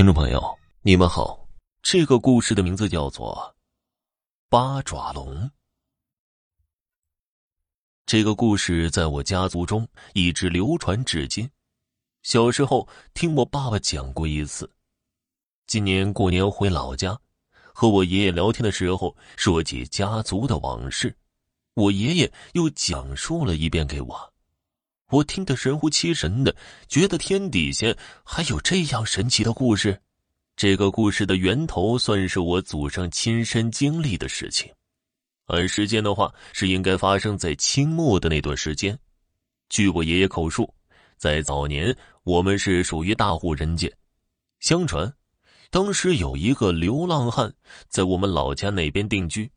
[0.00, 1.46] 听众朋友，你们好。
[1.82, 3.54] 这个故事的名字叫做
[4.48, 5.36] 《八爪龙》。
[8.06, 11.50] 这个故事在我家族中一直流传至今。
[12.22, 14.72] 小时候听我爸爸讲过一次。
[15.66, 17.20] 今年过年回老家，
[17.74, 21.14] 和我爷爷聊天的时候，说起家族的往事，
[21.74, 24.29] 我爷爷又讲述了一遍给我。
[25.10, 26.54] 我听得神乎其神的，
[26.88, 30.00] 觉得天底下还有这样神奇的故事。
[30.56, 34.70] 这个故事的源头算是我祖上亲身经历的事情。
[35.46, 38.96] 按时间的话，是应该发生在清末的那段时间。
[39.68, 40.72] 据我爷爷口述，
[41.16, 43.90] 在早年我们是属于大户人家。
[44.60, 45.12] 相传，
[45.70, 47.52] 当时有一个流浪汉
[47.88, 49.50] 在我们老家那边定居。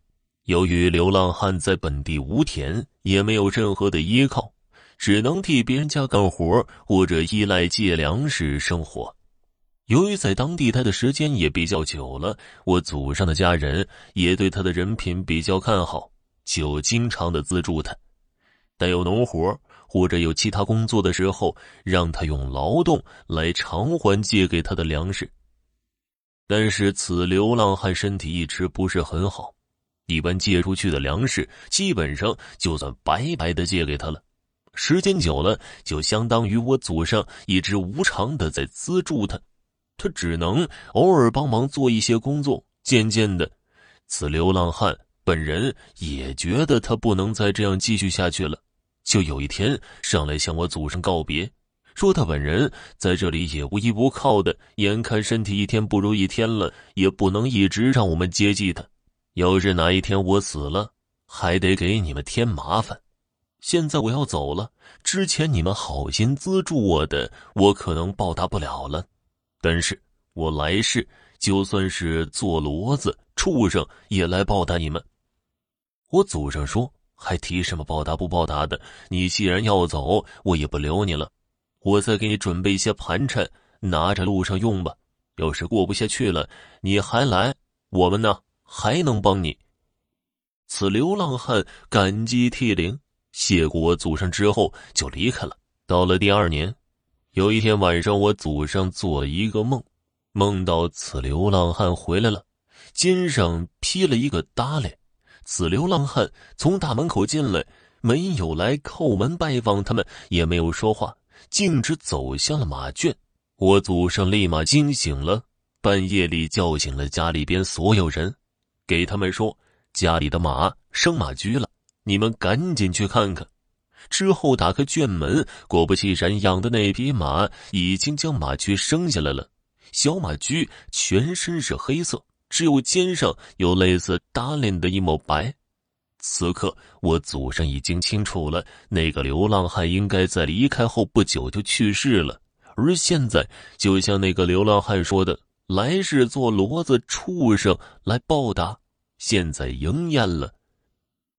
[0.45, 4.52] 由于流浪汉在本地无田，也没有任何的依靠。
[5.03, 9.13] 只能替别人家干活，或者依赖借粮食生活。
[9.87, 16.09] 由于在当地待的时间也比较久了，我祖上的家人也对他的人品比较看好，
[16.45, 17.93] 就经常的资助他。
[18.77, 25.29] 但有农活或者有其他工作的时候，让他用劳动来偿还借给他的粮食。
[26.47, 29.53] 但是此流浪汉身体一直不是很好，
[30.05, 34.23] 一般借出去的粮食基本上就算白白的借给他了。
[34.75, 39.39] 时间久了，就相当于我祖上一直无偿的在资助他，
[39.97, 42.63] 他只能偶尔帮忙做一些工作。
[42.83, 43.49] 渐渐的，
[44.07, 48.59] 此流浪汉本人也觉得他不能再这样继续下去了，
[49.05, 51.49] 就有一天上来向我祖上告别，
[51.95, 58.83] 说他本人在这里也无依无靠的，眼看身体一天不如一天了，也不能一直让我们接济他。
[59.35, 60.91] 要是哪一天我死了，
[61.25, 62.99] 还得给你们添麻烦。
[63.63, 64.69] 现在我要走了，
[65.05, 69.05] 之前你们好心资助我的，我可能报答不了了。
[69.61, 69.99] 但是
[70.33, 71.07] 我来世
[71.39, 75.01] 就算是做骡子、畜生，也来报答你们。
[76.09, 78.79] 我祖上说，还提什么报答不报答的？
[79.07, 81.31] 你既然要走，我也不留你了。
[81.79, 83.49] 我再给你准备一些盘缠，
[83.79, 84.93] 拿着路上用吧。
[85.37, 86.49] 要是过不下去了，
[86.81, 87.55] 你还来，
[87.91, 89.57] 我们呢还能帮你。
[90.67, 92.99] 此流浪汉感激涕零。
[93.33, 95.57] 谢过我祖上之后，就离开了。
[95.85, 96.73] 到了第二年，
[97.31, 99.83] 有一天晚上，我祖上做一个梦，
[100.31, 102.45] 梦到此流浪汉回来了，
[102.93, 104.93] 肩上披了一个褡裢。
[105.43, 107.65] 此流浪汉从大门口进来，
[108.01, 111.13] 没有来叩门拜访他们，也没有说话，
[111.49, 113.13] 径直走向了马圈。
[113.57, 115.41] 我祖上立马惊醒了，
[115.81, 118.33] 半夜里叫醒了家里边所有人，
[118.85, 119.57] 给他们说
[119.91, 121.67] 家里的马生马驹了。
[122.03, 123.47] 你们赶紧去看看。
[124.09, 129.49] 之后打开圈门，果不其然，养的那匹马已经将马驹生下来了。
[129.93, 135.53] 小马驹全身是黑色，只有肩上有类似打脸的一抹白。
[136.19, 142.41] 此刻我祖上已经清楚了，那个流浪汉应该在离开后不久就去世了。
[142.75, 143.47] 而现在，
[143.77, 148.77] 就像那个流浪汉说的，来世做骡子、畜生来报答，
[149.17, 150.53] 现在应验了。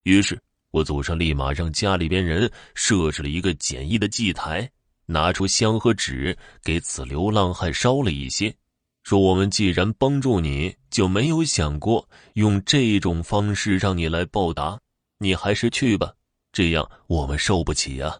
[0.04, 0.40] 于是。
[0.74, 4.68] 我祖上立马让家里边人设置了一个简易的祭台，
[5.06, 8.52] 拿出香和纸给此流浪汉烧了一些，
[9.04, 14.80] 说：“我们既然帮助你，就没有想过用这种方式让你来报答，
[15.18, 16.12] 你还是去吧，
[16.50, 18.18] 这样我们受不起啊。”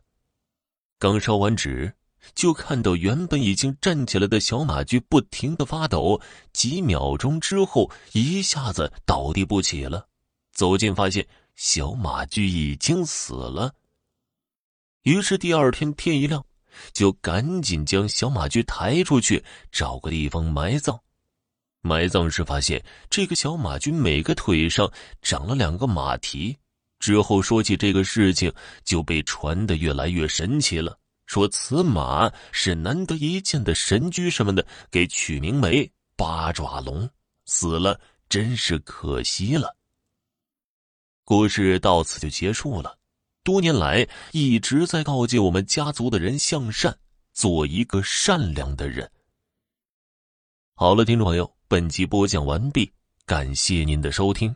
[1.01, 1.93] 刚烧完纸，
[2.37, 6.21] 就看到原本已经站起来的小马驹不停的发抖，
[6.53, 10.07] 几秒钟之后一下子倒地不起了。
[10.53, 11.27] 走近发现。
[11.55, 13.73] 小马驹已经死了。
[15.03, 16.45] 于是第二天天一亮，
[16.93, 20.99] 就赶紧将小马驹抬出去，找个地方埋葬。
[21.83, 26.57] 埋葬时发现，这个小马驹每个腿上长了两个马蹄。
[26.99, 28.51] 之后说起这个事情，
[28.83, 30.99] 就被传得越来越神奇了。
[31.27, 37.09] 说此马是难得一见的神驹什么的，给取名为八爪龙。
[37.45, 39.77] 死了，真是可惜了。
[41.25, 42.99] 故事到此就结束了。
[43.43, 46.97] 多年来一直在告诫我们家族的人向善，
[47.33, 49.11] 做一个善良的人。
[50.75, 52.91] 好了，听众朋友，本集播讲完毕，
[53.27, 54.55] 感谢您的收听。